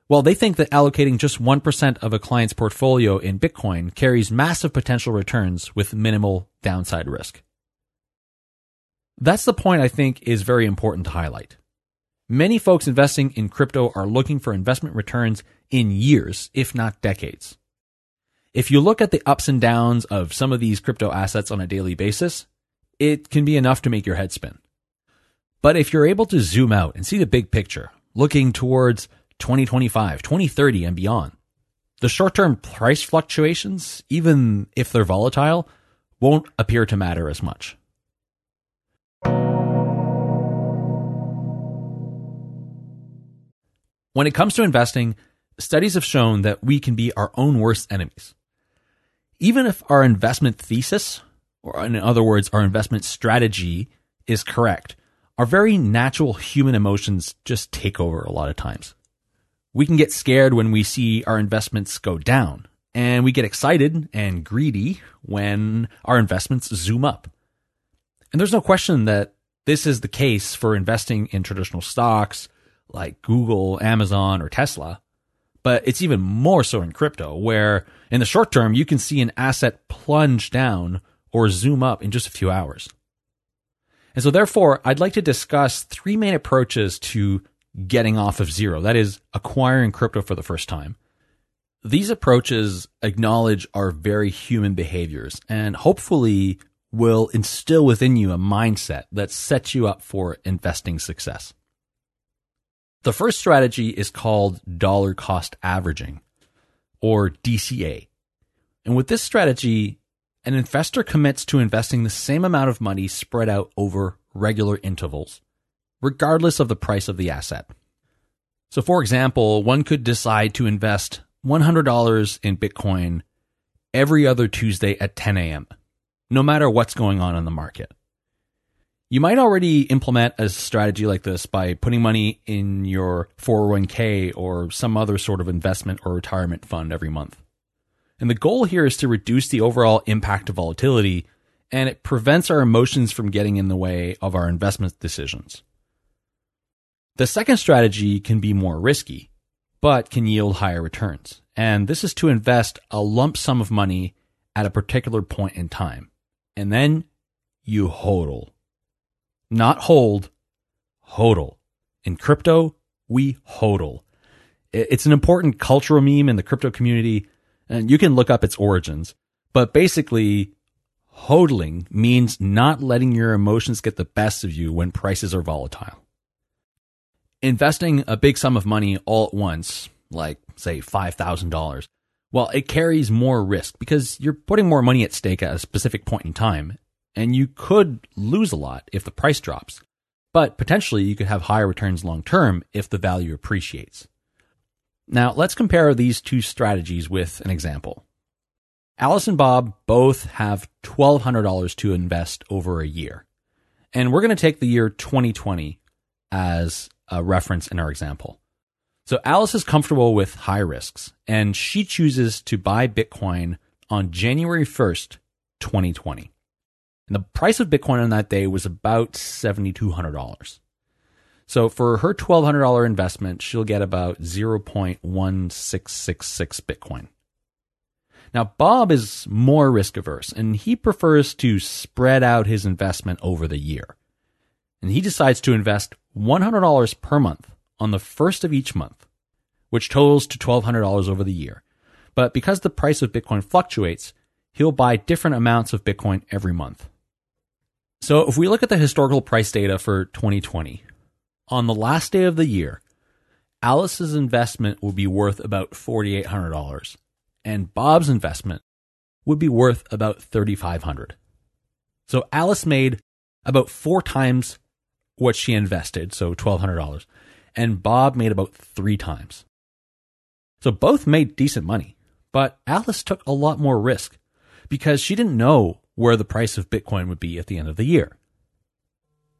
well, 0.08 0.22
they 0.22 0.34
think 0.34 0.56
that 0.56 0.70
allocating 0.70 1.18
just 1.18 1.42
1% 1.42 1.98
of 1.98 2.12
a 2.12 2.20
client's 2.20 2.52
portfolio 2.52 3.18
in 3.18 3.40
Bitcoin 3.40 3.92
carries 3.92 4.30
massive 4.30 4.72
potential 4.72 5.12
returns 5.12 5.74
with 5.74 5.92
minimal 5.92 6.48
downside 6.62 7.08
risk. 7.08 7.42
That's 9.20 9.44
the 9.44 9.52
point 9.52 9.82
I 9.82 9.88
think 9.88 10.22
is 10.22 10.42
very 10.42 10.64
important 10.64 11.06
to 11.06 11.10
highlight. 11.10 11.56
Many 12.28 12.58
folks 12.58 12.86
investing 12.86 13.32
in 13.32 13.48
crypto 13.48 13.90
are 13.96 14.06
looking 14.06 14.38
for 14.38 14.52
investment 14.52 14.94
returns 14.94 15.42
in 15.68 15.90
years, 15.90 16.48
if 16.54 16.76
not 16.76 17.02
decades. 17.02 17.58
If 18.54 18.70
you 18.70 18.78
look 18.78 19.00
at 19.00 19.10
the 19.10 19.22
ups 19.26 19.48
and 19.48 19.60
downs 19.60 20.04
of 20.04 20.32
some 20.32 20.52
of 20.52 20.60
these 20.60 20.78
crypto 20.78 21.10
assets 21.10 21.50
on 21.50 21.60
a 21.60 21.66
daily 21.66 21.94
basis, 21.94 22.46
it 22.98 23.30
can 23.30 23.44
be 23.44 23.56
enough 23.56 23.82
to 23.82 23.90
make 23.90 24.06
your 24.06 24.16
head 24.16 24.32
spin. 24.32 24.58
But 25.62 25.76
if 25.76 25.92
you're 25.92 26.06
able 26.06 26.26
to 26.26 26.40
zoom 26.40 26.72
out 26.72 26.94
and 26.94 27.06
see 27.06 27.18
the 27.18 27.26
big 27.26 27.50
picture, 27.50 27.90
looking 28.14 28.52
towards 28.52 29.08
2025, 29.38 30.22
2030 30.22 30.84
and 30.84 30.96
beyond, 30.96 31.32
the 32.00 32.08
short-term 32.08 32.56
price 32.56 33.02
fluctuations, 33.02 34.02
even 34.08 34.68
if 34.76 34.92
they're 34.92 35.04
volatile, 35.04 35.68
won't 36.20 36.46
appear 36.58 36.86
to 36.86 36.96
matter 36.96 37.28
as 37.28 37.42
much. 37.42 37.76
When 44.12 44.26
it 44.26 44.34
comes 44.34 44.54
to 44.54 44.62
investing, 44.62 45.16
studies 45.58 45.94
have 45.94 46.04
shown 46.04 46.42
that 46.42 46.62
we 46.62 46.80
can 46.80 46.94
be 46.94 47.12
our 47.12 47.30
own 47.34 47.60
worst 47.60 47.92
enemies. 47.92 48.34
Even 49.38 49.66
if 49.66 49.82
our 49.88 50.02
investment 50.02 50.58
thesis 50.58 51.20
or 51.62 51.84
in 51.84 51.96
other 51.96 52.22
words, 52.22 52.50
our 52.52 52.62
investment 52.62 53.04
strategy 53.04 53.88
is 54.26 54.44
correct, 54.44 54.96
our 55.38 55.46
very 55.46 55.78
natural 55.78 56.34
human 56.34 56.74
emotions 56.74 57.34
just 57.44 57.72
take 57.72 58.00
over 58.00 58.22
a 58.22 58.32
lot 58.32 58.48
of 58.48 58.56
times. 58.56 58.94
We 59.72 59.86
can 59.86 59.96
get 59.96 60.12
scared 60.12 60.54
when 60.54 60.72
we 60.72 60.82
see 60.82 61.22
our 61.24 61.38
investments 61.38 61.98
go 61.98 62.18
down, 62.18 62.66
and 62.94 63.24
we 63.24 63.32
get 63.32 63.44
excited 63.44 64.08
and 64.12 64.44
greedy 64.44 65.00
when 65.22 65.88
our 66.04 66.18
investments 66.18 66.74
zoom 66.74 67.04
up. 67.04 67.28
And 68.32 68.40
there's 68.40 68.52
no 68.52 68.60
question 68.60 69.04
that 69.04 69.34
this 69.66 69.86
is 69.86 70.00
the 70.00 70.08
case 70.08 70.54
for 70.54 70.74
investing 70.74 71.26
in 71.26 71.42
traditional 71.42 71.82
stocks 71.82 72.48
like 72.90 73.22
Google, 73.22 73.78
Amazon, 73.82 74.42
or 74.42 74.48
Tesla. 74.48 75.00
But 75.62 75.86
it's 75.86 76.02
even 76.02 76.20
more 76.20 76.64
so 76.64 76.82
in 76.82 76.92
crypto, 76.92 77.36
where 77.36 77.84
in 78.10 78.20
the 78.20 78.26
short 78.26 78.50
term, 78.50 78.74
you 78.74 78.84
can 78.84 78.98
see 78.98 79.20
an 79.20 79.32
asset 79.36 79.86
plunge 79.88 80.50
down 80.50 81.00
or 81.32 81.48
zoom 81.48 81.82
up 81.82 82.02
in 82.02 82.10
just 82.10 82.26
a 82.26 82.32
few 82.32 82.50
hours. 82.50 82.88
And 84.14 84.22
so 84.22 84.30
therefore, 84.30 84.80
I'd 84.84 85.00
like 85.00 85.12
to 85.14 85.22
discuss 85.22 85.84
three 85.84 86.16
main 86.16 86.34
approaches 86.34 86.98
to 87.00 87.42
getting 87.86 88.18
off 88.18 88.40
of 88.40 88.50
zero. 88.50 88.80
That 88.80 88.96
is 88.96 89.20
acquiring 89.32 89.92
crypto 89.92 90.22
for 90.22 90.34
the 90.34 90.42
first 90.42 90.68
time. 90.68 90.96
These 91.84 92.10
approaches 92.10 92.88
acknowledge 93.02 93.66
our 93.72 93.90
very 93.90 94.30
human 94.30 94.74
behaviors 94.74 95.40
and 95.48 95.76
hopefully 95.76 96.58
will 96.90 97.28
instill 97.28 97.84
within 97.84 98.16
you 98.16 98.32
a 98.32 98.38
mindset 98.38 99.04
that 99.12 99.30
sets 99.30 99.74
you 99.74 99.86
up 99.86 100.02
for 100.02 100.38
investing 100.44 100.98
success. 100.98 101.54
The 103.02 103.12
first 103.12 103.38
strategy 103.38 103.90
is 103.90 104.10
called 104.10 104.60
dollar 104.78 105.14
cost 105.14 105.56
averaging 105.62 106.20
or 107.00 107.30
DCA. 107.30 108.08
And 108.84 108.96
with 108.96 109.06
this 109.06 109.22
strategy, 109.22 109.98
an 110.44 110.54
investor 110.54 111.02
commits 111.02 111.44
to 111.46 111.58
investing 111.58 112.02
the 112.02 112.10
same 112.10 112.44
amount 112.44 112.70
of 112.70 112.80
money 112.80 113.08
spread 113.08 113.48
out 113.48 113.72
over 113.76 114.18
regular 114.34 114.78
intervals, 114.82 115.40
regardless 116.00 116.60
of 116.60 116.68
the 116.68 116.76
price 116.76 117.08
of 117.08 117.16
the 117.16 117.30
asset. 117.30 117.68
So, 118.70 118.82
for 118.82 119.00
example, 119.00 119.62
one 119.62 119.82
could 119.82 120.04
decide 120.04 120.54
to 120.54 120.66
invest 120.66 121.22
$100 121.44 122.38
in 122.42 122.56
Bitcoin 122.56 123.22
every 123.94 124.26
other 124.26 124.48
Tuesday 124.48 124.98
at 125.00 125.16
10 125.16 125.36
a.m., 125.36 125.66
no 126.30 126.42
matter 126.42 126.68
what's 126.68 126.94
going 126.94 127.20
on 127.20 127.34
in 127.36 127.44
the 127.44 127.50
market. 127.50 127.92
You 129.10 129.20
might 129.20 129.38
already 129.38 129.82
implement 129.82 130.34
a 130.36 130.50
strategy 130.50 131.06
like 131.06 131.22
this 131.22 131.46
by 131.46 131.72
putting 131.72 132.02
money 132.02 132.42
in 132.44 132.84
your 132.84 133.30
401k 133.38 134.32
or 134.36 134.70
some 134.70 134.98
other 134.98 135.16
sort 135.16 135.40
of 135.40 135.48
investment 135.48 136.00
or 136.04 136.12
retirement 136.12 136.66
fund 136.66 136.92
every 136.92 137.08
month. 137.08 137.42
And 138.20 138.28
the 138.28 138.34
goal 138.34 138.64
here 138.64 138.84
is 138.84 138.96
to 138.98 139.08
reduce 139.08 139.48
the 139.48 139.60
overall 139.60 140.02
impact 140.06 140.48
of 140.48 140.56
volatility 140.56 141.26
and 141.70 141.88
it 141.88 142.02
prevents 142.02 142.50
our 142.50 142.60
emotions 142.60 143.12
from 143.12 143.30
getting 143.30 143.56
in 143.56 143.68
the 143.68 143.76
way 143.76 144.16
of 144.22 144.34
our 144.34 144.48
investment 144.48 144.98
decisions. 145.00 145.62
The 147.16 147.26
second 147.26 147.58
strategy 147.58 148.20
can 148.20 148.40
be 148.40 148.52
more 148.54 148.80
risky, 148.80 149.30
but 149.80 150.10
can 150.10 150.26
yield 150.26 150.56
higher 150.56 150.80
returns. 150.80 151.42
And 151.56 151.88
this 151.88 152.04
is 152.04 152.14
to 152.14 152.28
invest 152.28 152.78
a 152.90 153.00
lump 153.00 153.36
sum 153.36 153.60
of 153.60 153.70
money 153.70 154.14
at 154.56 154.66
a 154.66 154.70
particular 154.70 155.22
point 155.22 155.56
in 155.56 155.68
time. 155.68 156.10
And 156.56 156.72
then 156.72 157.04
you 157.64 157.88
hodl. 157.88 158.50
Not 159.50 159.80
hold, 159.80 160.30
hodl. 161.10 161.56
In 162.04 162.16
crypto, 162.16 162.76
we 163.08 163.34
hodl. 163.48 164.00
It's 164.72 165.06
an 165.06 165.12
important 165.12 165.58
cultural 165.58 166.00
meme 166.00 166.28
in 166.28 166.36
the 166.36 166.42
crypto 166.42 166.70
community 166.70 167.26
and 167.68 167.90
you 167.90 167.98
can 167.98 168.14
look 168.14 168.30
up 168.30 168.44
its 168.44 168.56
origins. 168.56 169.14
But 169.52 169.72
basically, 169.72 170.52
hodling 171.14 171.90
means 171.90 172.40
not 172.40 172.82
letting 172.82 173.12
your 173.12 173.32
emotions 173.32 173.80
get 173.80 173.96
the 173.96 174.04
best 174.04 174.44
of 174.44 174.52
you 174.52 174.72
when 174.72 174.92
prices 174.92 175.34
are 175.34 175.42
volatile. 175.42 176.04
Investing 177.40 178.04
a 178.06 178.16
big 178.16 178.36
sum 178.36 178.56
of 178.56 178.66
money 178.66 178.98
all 179.04 179.26
at 179.28 179.34
once, 179.34 179.88
like 180.10 180.38
say 180.56 180.80
$5,000, 180.80 181.88
well, 182.30 182.50
it 182.52 182.68
carries 182.68 183.10
more 183.10 183.44
risk 183.44 183.78
because 183.78 184.20
you're 184.20 184.34
putting 184.34 184.68
more 184.68 184.82
money 184.82 185.02
at 185.02 185.12
stake 185.14 185.42
at 185.42 185.54
a 185.54 185.58
specific 185.58 186.04
point 186.04 186.26
in 186.26 186.34
time, 186.34 186.78
and 187.16 187.34
you 187.34 187.46
could 187.46 188.06
lose 188.16 188.52
a 188.52 188.56
lot 188.56 188.88
if 188.92 189.02
the 189.02 189.10
price 189.10 189.40
drops. 189.40 189.80
But 190.34 190.58
potentially 190.58 191.04
you 191.04 191.16
could 191.16 191.26
have 191.26 191.42
higher 191.42 191.66
returns 191.66 192.04
long 192.04 192.22
term 192.22 192.64
if 192.72 192.88
the 192.88 192.98
value 192.98 193.32
appreciates. 193.32 194.08
Now, 195.10 195.32
let's 195.32 195.54
compare 195.54 195.94
these 195.94 196.20
two 196.20 196.42
strategies 196.42 197.08
with 197.08 197.40
an 197.40 197.50
example. 197.50 198.04
Alice 198.98 199.26
and 199.26 199.38
Bob 199.38 199.74
both 199.86 200.24
have 200.32 200.68
$1,200 200.82 201.74
to 201.76 201.92
invest 201.94 202.44
over 202.50 202.80
a 202.80 202.86
year. 202.86 203.24
And 203.94 204.12
we're 204.12 204.20
going 204.20 204.36
to 204.36 204.36
take 204.36 204.60
the 204.60 204.66
year 204.66 204.90
2020 204.90 205.80
as 206.30 206.90
a 207.10 207.22
reference 207.22 207.68
in 207.68 207.78
our 207.78 207.90
example. 207.90 208.38
So 209.06 209.18
Alice 209.24 209.54
is 209.54 209.64
comfortable 209.64 210.14
with 210.14 210.34
high 210.34 210.58
risks 210.58 211.14
and 211.26 211.56
she 211.56 211.84
chooses 211.84 212.42
to 212.42 212.58
buy 212.58 212.86
Bitcoin 212.86 213.56
on 213.88 214.10
January 214.10 214.66
1st, 214.66 215.16
2020. 215.60 216.30
And 217.08 217.14
the 217.14 217.24
price 217.32 217.60
of 217.60 217.70
Bitcoin 217.70 218.02
on 218.02 218.10
that 218.10 218.28
day 218.28 218.46
was 218.46 218.66
about 218.66 219.12
$7,200. 219.12 220.58
So 221.48 221.68
for 221.70 221.96
her 221.98 222.14
$1,200 222.14 222.86
investment, 222.86 223.42
she'll 223.42 223.64
get 223.64 223.80
about 223.80 224.20
0.1666 224.20 225.00
Bitcoin. 226.60 227.08
Now, 228.34 228.52
Bob 228.58 228.92
is 228.92 229.26
more 229.30 229.72
risk 229.72 229.96
averse 229.96 230.30
and 230.30 230.54
he 230.54 230.76
prefers 230.76 231.32
to 231.36 231.58
spread 231.58 232.22
out 232.22 232.46
his 232.46 232.66
investment 232.66 233.18
over 233.22 233.48
the 233.48 233.58
year. 233.58 233.96
And 234.82 234.90
he 234.90 235.00
decides 235.00 235.40
to 235.40 235.54
invest 235.54 235.94
$100 236.14 237.00
per 237.00 237.18
month 237.18 237.50
on 237.80 237.92
the 237.92 237.98
first 237.98 238.44
of 238.44 238.52
each 238.52 238.74
month, 238.74 239.06
which 239.70 239.88
totals 239.88 240.26
to 240.26 240.36
$1,200 240.38 241.08
over 241.08 241.24
the 241.24 241.32
year. 241.32 241.62
But 242.14 242.34
because 242.34 242.60
the 242.60 242.68
price 242.68 243.00
of 243.00 243.12
Bitcoin 243.12 243.42
fluctuates, 243.42 244.12
he'll 244.52 244.70
buy 244.70 244.96
different 244.96 245.36
amounts 245.36 245.72
of 245.72 245.84
Bitcoin 245.84 246.24
every 246.30 246.52
month. 246.52 246.90
So 248.02 248.28
if 248.28 248.36
we 248.36 248.48
look 248.48 248.62
at 248.62 248.68
the 248.68 248.76
historical 248.76 249.22
price 249.22 249.50
data 249.50 249.78
for 249.78 250.04
2020, 250.04 250.84
on 251.48 251.66
the 251.66 251.74
last 251.74 252.12
day 252.12 252.24
of 252.24 252.36
the 252.36 252.46
year, 252.46 252.80
Alice's 253.62 254.14
investment 254.14 254.82
would 254.82 254.94
be 254.94 255.06
worth 255.06 255.40
about 255.40 255.72
$4,800 255.72 256.96
and 257.44 257.72
Bob's 257.72 258.08
investment 258.08 258.62
would 259.24 259.38
be 259.38 259.48
worth 259.48 259.90
about 259.90 260.22
3,500. 260.22 261.16
So 262.06 262.28
Alice 262.32 262.66
made 262.66 263.00
about 263.44 263.70
four 263.70 264.02
times 264.02 264.58
what 265.16 265.36
she 265.36 265.54
invested, 265.54 266.12
so 266.12 266.34
$1,200, 266.34 267.06
and 267.56 267.82
Bob 267.82 268.16
made 268.16 268.32
about 268.32 268.54
three 268.54 268.96
times. 268.96 269.44
So 270.60 270.70
both 270.70 271.06
made 271.06 271.36
decent 271.36 271.66
money, 271.66 271.96
but 272.32 272.58
Alice 272.66 273.02
took 273.02 273.24
a 273.26 273.32
lot 273.32 273.58
more 273.58 273.80
risk 273.80 274.16
because 274.68 275.00
she 275.00 275.14
didn't 275.14 275.36
know 275.36 275.80
where 275.94 276.16
the 276.16 276.24
price 276.24 276.58
of 276.58 276.70
Bitcoin 276.70 277.08
would 277.08 277.20
be 277.20 277.38
at 277.38 277.46
the 277.46 277.58
end 277.58 277.68
of 277.68 277.76
the 277.76 277.84
year. 277.84 278.16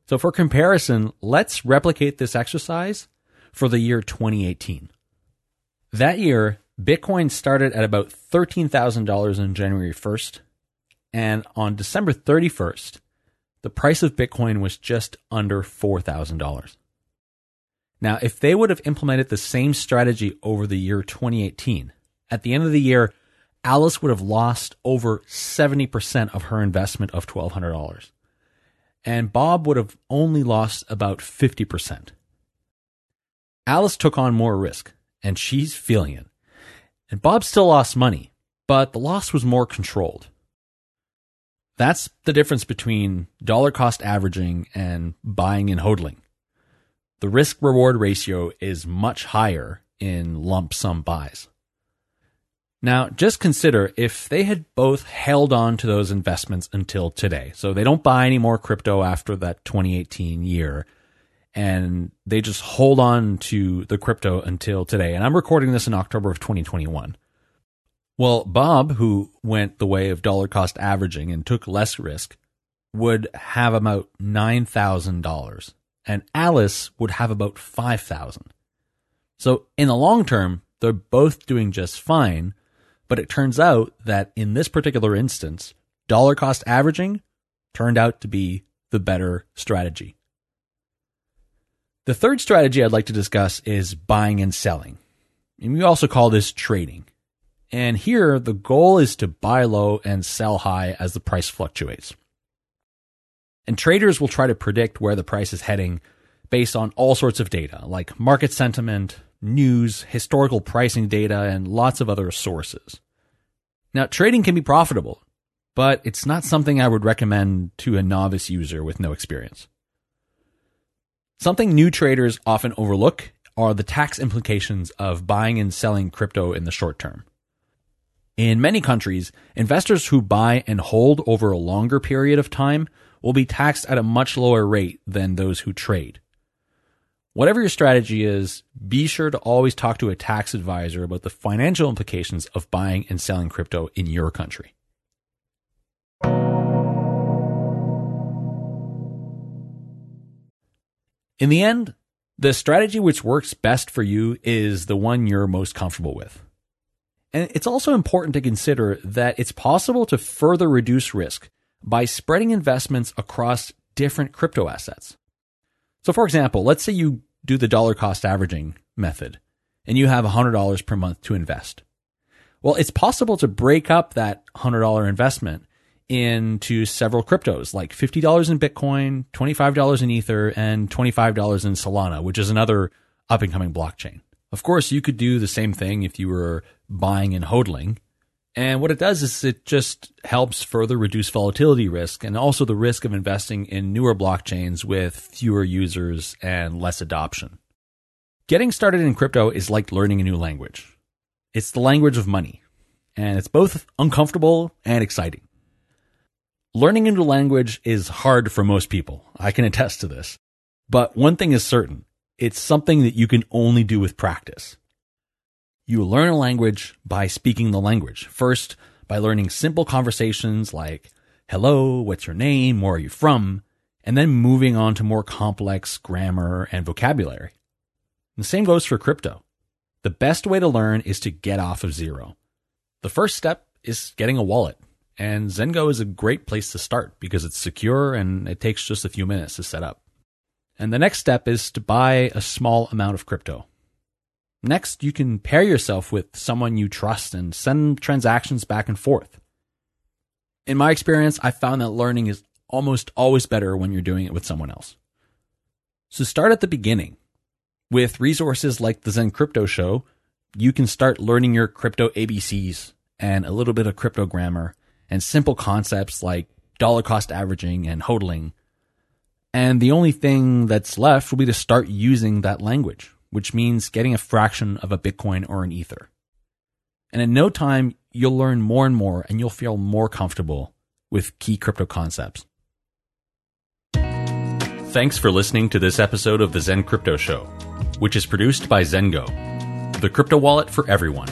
So 0.09 0.17
for 0.17 0.33
comparison, 0.33 1.13
let's 1.21 1.67
replicate 1.67 2.17
this 2.17 2.35
exercise 2.35 3.09
for 3.53 3.69
the 3.69 3.79
year 3.79 4.01
2018. 4.01 4.91
That 5.93 6.19
year, 6.19 6.61
Bitcoin 6.81 7.31
started 7.31 7.75
at 7.75 7.85
about 7.85 8.09
$13,000 8.09 9.39
on 9.39 9.55
January 9.55 9.93
1st, 9.93 10.41
and 11.13 11.47
on 11.55 11.77
December 11.77 12.15
31st, 12.15 13.01
the 13.61 13.69
price 13.69 14.03
of 14.03 14.17
Bitcoin 14.17 14.61
was 14.61 14.79
just 14.79 15.19
under 15.31 15.63
$4,000. 15.63 16.77
Now, 18.01 18.19
if 18.23 18.41
they 18.41 18.55
would 18.55 18.71
have 18.71 18.81
implemented 18.87 19.29
the 19.29 19.37
same 19.37 19.75
strategy 19.75 20.39
over 20.43 20.67
the 20.67 20.79
year 20.79 21.03
2018, 21.03 21.93
at 22.31 22.45
the 22.45 22.55
end 22.55 22.65
of 22.65 22.73
the 22.73 22.81
year, 22.81 23.13
Alice 23.63 24.01
would 24.01 24.11
have 24.11 24.23
lost 24.23 24.77
over 24.85 25.19
70% 25.27 26.35
of 26.35 26.45
her 26.45 26.63
investment 26.63 27.11
of 27.11 27.27
$1,200. 27.27 28.11
And 29.05 29.33
Bob 29.33 29.67
would 29.67 29.77
have 29.77 29.97
only 30.11 30.43
lost 30.43 30.85
about 30.89 31.19
50%. 31.19 32.09
Alice 33.67 33.97
took 33.97 34.17
on 34.19 34.35
more 34.35 34.57
risk, 34.57 34.93
and 35.23 35.39
she's 35.39 35.75
feeling 35.75 36.15
it. 36.15 36.27
And 37.11 37.23
Bob 37.23 37.45
still 37.45 37.67
lost 37.67 37.97
money, 37.97 38.33
but 38.67 38.93
the 38.93 38.99
loss 38.99 39.33
was 39.33 39.45
more 39.45 39.67
controlled. 39.67 40.29
That's 41.77 42.11
the 42.25 42.33
difference 42.33 42.65
between 42.65 43.29
dollar 43.43 43.71
cost 43.71 44.03
averaging 44.03 44.67
and 44.75 45.15
buying 45.23 45.71
and 45.71 45.81
hodling. 45.81 46.17
The 47.21 47.29
risk 47.29 47.59
reward 47.61 47.97
ratio 47.97 48.51
is 48.61 48.87
much 48.87 49.27
higher 49.27 49.83
in 50.01 50.43
lump 50.43 50.75
sum 50.75 51.03
buys. 51.03 51.49
Now, 52.81 53.09
just 53.09 53.41
consider 53.41 53.93
if 53.97 54.29
they 54.29 54.45
had 54.45 54.65
both 54.75 55.05
held 55.05 55.53
on 55.53 55.77
to 55.79 55.87
those 55.87 56.11
investments 56.11 56.69
until 56.73 57.11
today. 57.11 57.53
So 57.55 57.73
they 57.73 57.83
don't 57.83 58.03
buy 58.03 58.27
any 58.27 58.39
more 58.39 58.57
crypto 58.57 59.03
after 59.03 59.35
that 59.37 59.65
2018 59.65 60.45
year 60.45 60.87
and 61.55 62.13
they 62.25 62.41
just 62.41 62.61
hold 62.61 63.01
on 63.01 63.39
to 63.39 63.85
the 63.87 63.99
crypto 63.99 64.41
until 64.41 64.85
today. 64.85 65.15
And 65.15 65.25
I'm 65.25 65.35
recording 65.35 65.73
this 65.73 65.89
in 65.89 65.95
October 65.95 66.31
of 66.31 66.39
2021. 66.39 67.17
Well, 68.17 68.45
Bob, 68.45 68.93
who 68.93 69.31
went 69.43 69.79
the 69.79 69.87
way 69.87 70.11
of 70.11 70.23
dollar 70.23 70.47
cost 70.47 70.79
averaging 70.79 71.33
and 71.33 71.45
took 71.45 71.67
less 71.67 71.99
risk, 71.99 72.37
would 72.95 73.29
have 73.35 73.75
about 73.75 74.09
$9,000 74.23 75.75
and 76.07 76.23
Alice 76.35 76.91
would 76.99 77.13
have 77.13 77.31
about 77.31 77.59
5,000. 77.59 78.53
So 79.39 79.67
in 79.77 79.89
the 79.89 79.97
long 79.97 80.25
term, 80.25 80.63
they're 80.81 80.93
both 80.93 81.47
doing 81.47 81.73
just 81.73 82.01
fine. 82.01 82.55
But 83.09 83.19
it 83.19 83.29
turns 83.29 83.59
out 83.59 83.93
that 84.05 84.33
in 84.37 84.55
this 84.55 84.69
particular 84.69 85.17
instance, 85.17 85.75
dollar 86.07 86.35
cost 86.35 86.63
averaging 86.67 87.23
turned 87.75 87.99
out 87.99 88.21
to 88.21 88.29
be 88.29 88.65
the 88.91 89.01
better 89.01 89.47
strategy. 89.55 90.17
The 92.07 92.15
third 92.15 92.41
strategy 92.41 92.83
I'd 92.83 92.93
like 92.93 93.07
to 93.07 93.13
discuss 93.13 93.61
is 93.61 93.95
buying 93.95 94.41
and 94.41 94.55
selling. 94.55 94.99
And 95.61 95.75
we 95.75 95.83
also 95.83 96.07
call 96.07 96.31
this 96.31 96.53
trading. 96.53 97.05
And 97.71 97.99
here, 97.99 98.39
the 98.39 98.55
goal 98.55 98.99
is 98.99 99.15
to 99.17 99.29
buy 99.29 99.65
low 99.65 100.01
and 100.05 100.25
sell 100.25 100.59
high 100.59 100.97
as 100.99 101.13
the 101.13 101.21
price 101.21 101.49
fluctuates. 101.49 102.15
And 103.67 103.77
traders 103.77 104.21
will 104.21 104.29
try 104.29 104.47
to 104.47 104.55
predict 104.55 105.01
where 105.01 105.15
the 105.15 105.25
price 105.25 105.53
is 105.53 105.63
heading 105.63 106.01
based 106.49 106.75
on 106.75 106.93
all 106.97 107.15
sorts 107.15 107.41
of 107.41 107.51
data, 107.51 107.85
like 107.85 108.19
market 108.19 108.53
sentiment, 108.53 109.19
news, 109.41 110.03
historical 110.03 110.61
pricing 110.61 111.09
data, 111.09 111.43
and 111.43 111.69
lots 111.69 112.01
of 112.01 112.09
other 112.09 112.31
sources. 112.31 113.01
Now, 113.95 114.07
trading 114.07 114.43
can 114.43 114.55
be 114.55 114.61
profitable, 114.61 115.23
but 115.75 116.01
it's 116.05 116.27
not 116.27 116.45
something 116.45 116.81
I 116.81 116.89
would 116.89 117.05
recommend 117.05 117.71
to 117.79 117.97
a 117.97 118.03
novice 118.03 118.51
user 118.51 118.83
with 118.83 119.01
no 119.01 119.13
experience. 119.13 119.69
Something 121.41 121.73
new 121.73 121.91
traders 121.91 122.41
often 122.45 122.75
overlook 122.77 123.33
are 123.57 123.75
the 123.75 123.83
tax 123.83 124.19
implications 124.19 124.91
of 124.93 125.27
buying 125.27 125.59
and 125.59 125.73
selling 125.73 126.11
crypto 126.11 126.53
in 126.53 126.65
the 126.65 126.71
short 126.71 126.99
term. 126.99 127.25
In 128.37 128.61
many 128.61 128.81
countries, 128.81 129.33
investors 129.57 130.09
who 130.09 130.23
buy 130.23 130.63
and 130.67 130.81
hold 130.81 131.23
over 131.27 131.51
a 131.51 131.59
longer 131.59 131.99
period 131.99 132.39
of 132.39 132.51
time 132.51 132.89
will 133.21 133.33
be 133.33 133.45
taxed 133.45 133.85
at 133.87 133.99
a 133.99 134.03
much 134.03 134.37
lower 134.37 134.67
rate 134.67 135.01
than 135.07 135.35
those 135.35 135.61
who 135.61 135.73
trade. 135.73 136.21
Whatever 137.39 137.61
your 137.61 137.69
strategy 137.69 138.25
is, 138.25 138.65
be 138.89 139.07
sure 139.07 139.31
to 139.31 139.39
always 139.39 139.73
talk 139.73 139.99
to 139.99 140.11
a 140.11 140.17
tax 140.17 140.55
advisor 140.55 141.05
about 141.05 141.23
the 141.23 141.31
financial 141.31 141.89
implications 141.89 142.47
of 142.47 142.69
buying 142.73 143.07
and 143.09 143.21
selling 143.21 143.49
crypto 143.49 143.89
in 143.95 144.07
your 144.07 144.33
country. 144.33 144.75
In 151.39 151.49
the 151.49 151.63
end, 151.63 151.95
the 152.41 152.53
strategy 152.53 152.99
which 152.99 153.23
works 153.23 153.55
best 153.55 153.89
for 153.89 154.03
you 154.03 154.37
is 154.43 154.87
the 154.87 154.97
one 154.97 155.29
you're 155.29 155.47
most 155.47 155.77
comfortable 155.77 156.17
with. 156.17 156.43
And 157.33 157.49
it's 157.55 157.69
also 157.69 157.95
important 157.95 158.35
to 158.35 158.41
consider 158.41 158.99
that 159.05 159.39
it's 159.39 159.53
possible 159.53 160.07
to 160.07 160.19
further 160.19 160.69
reduce 160.69 161.15
risk 161.15 161.51
by 161.85 162.05
spreading 162.05 162.51
investments 162.51 163.15
across 163.17 163.73
different 163.95 164.33
crypto 164.33 164.69
assets. 164.69 165.17
So, 166.05 166.13
for 166.13 166.25
example, 166.25 166.65
let's 166.65 166.83
say 166.83 166.93
you 166.93 167.23
do 167.45 167.57
the 167.57 167.69
dollar 167.69 167.95
cost 167.95 168.25
averaging 168.25 168.77
method 168.97 169.39
and 169.89 169.97
you 169.97 170.07
have 170.07 170.25
$100 170.27 170.87
per 170.87 170.97
month 170.97 171.23
to 171.23 171.35
invest. 171.35 171.83
Well, 172.63 172.75
it's 172.75 172.91
possible 172.91 173.39
to 173.39 173.49
break 173.49 173.91
up 173.91 174.15
that 174.15 174.43
$100 174.55 175.09
investment 175.09 175.65
into 176.11 176.85
several 176.85 177.23
cryptos 177.23 177.73
like 177.73 177.95
$50 177.95 178.51
in 178.51 178.59
Bitcoin, 178.59 179.25
$25 179.33 180.03
in 180.03 180.11
Ether, 180.11 180.53
and 180.57 180.91
$25 180.91 181.65
in 181.65 181.73
Solana, 181.73 182.23
which 182.23 182.39
is 182.39 182.51
another 182.51 182.91
up 183.31 183.41
and 183.41 183.51
coming 183.51 183.73
blockchain. 183.73 184.21
Of 184.53 184.63
course, 184.63 184.93
you 184.93 185.01
could 185.01 185.17
do 185.17 185.39
the 185.39 185.47
same 185.47 185.73
thing 185.73 186.03
if 186.03 186.19
you 186.19 186.29
were 186.29 186.65
buying 186.89 187.35
and 187.35 187.45
hodling. 187.45 187.99
And 188.59 188.81
what 188.81 188.91
it 188.91 188.99
does 188.99 189.23
is 189.23 189.45
it 189.45 189.65
just 189.65 190.11
helps 190.25 190.65
further 190.65 190.99
reduce 190.99 191.31
volatility 191.31 191.89
risk 191.89 192.25
and 192.25 192.37
also 192.37 192.65
the 192.65 192.75
risk 192.75 193.05
of 193.05 193.15
investing 193.15 193.67
in 193.67 193.93
newer 193.93 194.17
blockchains 194.17 194.85
with 194.85 195.15
fewer 195.15 195.63
users 195.63 196.35
and 196.43 196.81
less 196.81 197.01
adoption. 197.01 197.61
Getting 198.49 198.73
started 198.73 199.01
in 199.01 199.15
crypto 199.15 199.49
is 199.49 199.71
like 199.71 199.93
learning 199.93 200.21
a 200.21 200.25
new 200.25 200.35
language. 200.35 200.99
It's 201.55 201.71
the 201.71 201.79
language 201.79 202.17
of 202.17 202.27
money, 202.27 202.65
and 203.15 203.39
it's 203.39 203.47
both 203.47 203.87
uncomfortable 203.97 204.75
and 204.85 205.05
exciting. 205.05 205.43
Learning 206.75 207.07
a 207.07 207.13
new 207.13 207.23
language 207.23 207.81
is 207.85 208.09
hard 208.09 208.51
for 208.51 208.65
most 208.65 208.89
people. 208.89 209.25
I 209.37 209.53
can 209.53 209.67
attest 209.67 210.01
to 210.01 210.09
this. 210.09 210.37
But 210.91 211.17
one 211.17 211.37
thing 211.37 211.53
is 211.53 211.65
certain 211.65 212.07
it's 212.39 212.59
something 212.59 213.05
that 213.05 213.15
you 213.15 213.29
can 213.29 213.45
only 213.53 213.85
do 213.85 214.01
with 214.01 214.17
practice. 214.17 214.77
You 215.89 216.05
learn 216.05 216.29
a 216.29 216.37
language 216.37 216.97
by 217.05 217.27
speaking 217.27 217.73
the 217.73 217.81
language. 217.81 218.27
First, 218.27 218.77
by 219.09 219.19
learning 219.19 219.51
simple 219.51 219.85
conversations 219.85 220.73
like, 220.73 221.11
hello, 221.49 222.01
what's 222.01 222.29
your 222.29 222.35
name? 222.35 222.81
Where 222.81 222.95
are 222.95 222.99
you 222.99 223.09
from? 223.09 223.63
and 224.09 224.17
then 224.17 224.31
moving 224.31 224.75
on 224.75 224.95
to 224.95 225.05
more 225.05 225.23
complex 225.23 225.99
grammar 225.99 226.67
and 226.73 226.87
vocabulary. 226.87 227.51
the 228.39 228.43
same 228.43 228.65
goes 228.65 228.87
for 228.87 228.97
crypto. 228.97 229.45
The 230.03 230.09
best 230.09 230.47
way 230.47 230.59
to 230.59 230.67
learn 230.67 231.03
is 231.03 231.21
to 231.21 231.31
get 231.31 231.61
off 231.61 231.85
of 231.85 231.93
zero. 231.93 232.39
The 233.03 233.11
first 233.11 233.37
step 233.37 233.67
is 233.85 234.15
getting 234.17 234.39
a 234.39 234.43
wallet, 234.43 234.79
and 235.19 235.51
Zengo 235.51 235.91
is 235.91 236.01
a 236.01 236.07
great 236.07 236.47
place 236.47 236.73
to 236.73 236.79
start 236.79 237.21
because 237.21 237.45
it's 237.45 237.59
secure 237.59 238.15
and 238.15 238.49
it 238.49 238.61
takes 238.61 238.87
just 238.87 239.05
a 239.05 239.11
few 239.11 239.27
minutes 239.27 239.57
to 239.57 239.63
set 239.63 239.83
up. 239.83 240.01
And 240.79 240.91
the 240.91 240.99
next 240.99 241.19
step 241.19 241.47
is 241.47 241.71
to 241.73 241.81
buy 241.83 242.31
a 242.35 242.41
small 242.41 242.89
amount 242.91 243.13
of 243.13 243.27
crypto. 243.27 243.67
Next, 244.63 245.05
you 245.05 245.13
can 245.13 245.39
pair 245.39 245.63
yourself 245.63 246.11
with 246.11 246.35
someone 246.35 246.77
you 246.77 246.89
trust 246.89 247.35
and 247.35 247.55
send 247.55 248.01
transactions 248.01 248.65
back 248.65 248.89
and 248.89 248.99
forth. 248.99 249.39
In 250.67 250.77
my 250.77 250.91
experience, 250.91 251.39
I 251.43 251.53
found 251.53 251.81
that 251.81 251.91
learning 251.91 252.27
is 252.27 252.43
almost 252.69 253.11
always 253.17 253.47
better 253.47 253.77
when 253.77 253.93
you're 253.93 254.03
doing 254.03 254.27
it 254.27 254.35
with 254.35 254.45
someone 254.45 254.71
else. 254.71 254.97
So 256.09 256.25
start 256.25 256.53
at 256.53 256.61
the 256.61 256.67
beginning. 256.67 257.17
With 257.91 258.21
resources 258.21 258.81
like 258.81 259.03
the 259.03 259.11
Zen 259.11 259.31
Crypto 259.31 259.65
Show, 259.65 260.05
you 260.57 260.73
can 260.73 260.87
start 260.87 261.21
learning 261.21 261.55
your 261.55 261.69
crypto 261.69 262.09
ABCs 262.11 262.93
and 263.19 263.47
a 263.47 263.53
little 263.53 263.73
bit 263.73 263.87
of 263.87 263.97
crypto 263.97 264.27
grammar 264.27 264.75
and 265.09 265.23
simple 265.23 265.55
concepts 265.55 266.23
like 266.23 266.49
dollar 266.79 267.03
cost 267.03 267.33
averaging 267.33 267.87
and 267.87 268.03
hodling. 268.03 268.53
And 269.55 269.81
the 269.81 269.93
only 269.93 270.13
thing 270.13 270.67
that's 270.67 270.99
left 270.99 271.31
will 271.31 271.39
be 271.39 271.47
to 271.47 271.55
start 271.55 271.89
using 271.89 272.43
that 272.43 272.61
language 272.61 273.11
which 273.31 273.55
means 273.55 273.89
getting 273.89 274.15
a 274.15 274.19
fraction 274.19 274.77
of 274.79 274.93
a 274.93 274.99
Bitcoin 274.99 275.49
or 275.49 275.65
an 275.65 275.73
Ether. 275.73 276.11
And 277.13 277.23
in 277.23 277.33
no 277.33 277.49
time, 277.49 277.95
you'll 278.13 278.37
learn 278.37 278.61
more 278.61 278.87
and 278.87 278.95
more 278.95 279.25
and 279.29 279.41
you'll 279.41 279.51
feel 279.51 279.77
more 279.77 280.09
comfortable 280.09 280.75
with 281.11 281.39
key 281.39 281.57
crypto 281.57 281.87
concepts. 281.87 282.45
Thanks 283.95 285.19
for 285.19 285.31
listening 285.31 285.69
to 285.71 285.79
this 285.79 285.99
episode 285.99 286.41
of 286.41 286.53
the 286.53 286.61
Zen 286.61 286.83
Crypto 286.83 287.17
Show, 287.17 287.45
which 287.99 288.17
is 288.17 288.27
produced 288.27 288.69
by 288.69 288.83
Zengo, 288.83 289.27
the 290.01 290.09
crypto 290.09 290.39
wallet 290.39 290.71
for 290.71 290.89
everyone, 290.89 291.29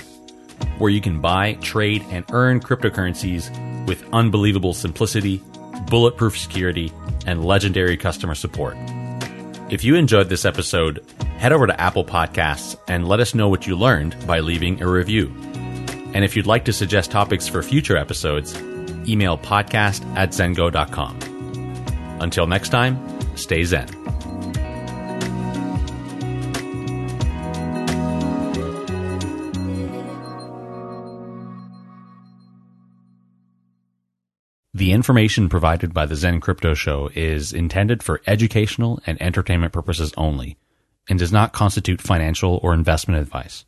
where 0.79 0.91
you 0.91 1.01
can 1.01 1.21
buy, 1.21 1.55
trade, 1.55 2.05
and 2.11 2.25
earn 2.33 2.61
cryptocurrencies 2.61 3.87
with 3.87 4.05
unbelievable 4.13 4.75
simplicity, 4.75 5.43
bulletproof 5.89 6.39
security, 6.39 6.93
and 7.27 7.45
legendary 7.45 7.97
customer 7.97 8.35
support. 8.35 8.77
If 9.69 9.83
you 9.83 9.97
enjoyed 9.97 10.29
this 10.29 10.45
episode, 10.45 11.05
head 11.39 11.53
over 11.53 11.67
to 11.67 11.81
Apple 11.81 12.05
Podcasts 12.05 12.77
and 12.87 13.09
let 13.09 13.19
us 13.19 13.35
know 13.35 13.49
what 13.49 13.67
you 13.67 13.77
learned 13.77 14.15
by 14.25 14.39
leaving 14.39 14.81
a 14.81 14.89
review. 14.89 15.35
And 16.15 16.25
if 16.25 16.37
you'd 16.37 16.47
like 16.47 16.65
to 16.67 16.73
suggest 16.73 17.11
topics 17.11 17.49
for 17.49 17.63
future 17.65 17.97
episodes, 17.97 18.57
email 19.09 19.37
podcast 19.37 20.07
at 20.17 20.31
zengo.com. 20.31 21.19
Until 22.21 22.47
next 22.47 22.69
time, 22.69 23.37
stay 23.37 23.65
zen. 23.65 24.06
The 34.87 34.93
information 34.93 35.49
provided 35.49 35.93
by 35.93 36.07
the 36.07 36.15
Zen 36.15 36.39
Crypto 36.39 36.73
Show 36.75 37.11
is 37.13 37.53
intended 37.53 38.05
for 38.05 38.23
educational 38.25 39.01
and 39.05 39.21
entertainment 39.21 39.73
purposes 39.73 40.15
only 40.17 40.59
and 41.09 41.19
does 41.19 41.33
not 41.33 41.53
constitute 41.53 42.01
financial 42.01 42.61
or 42.63 42.73
investment 42.73 43.21
advice. 43.21 43.65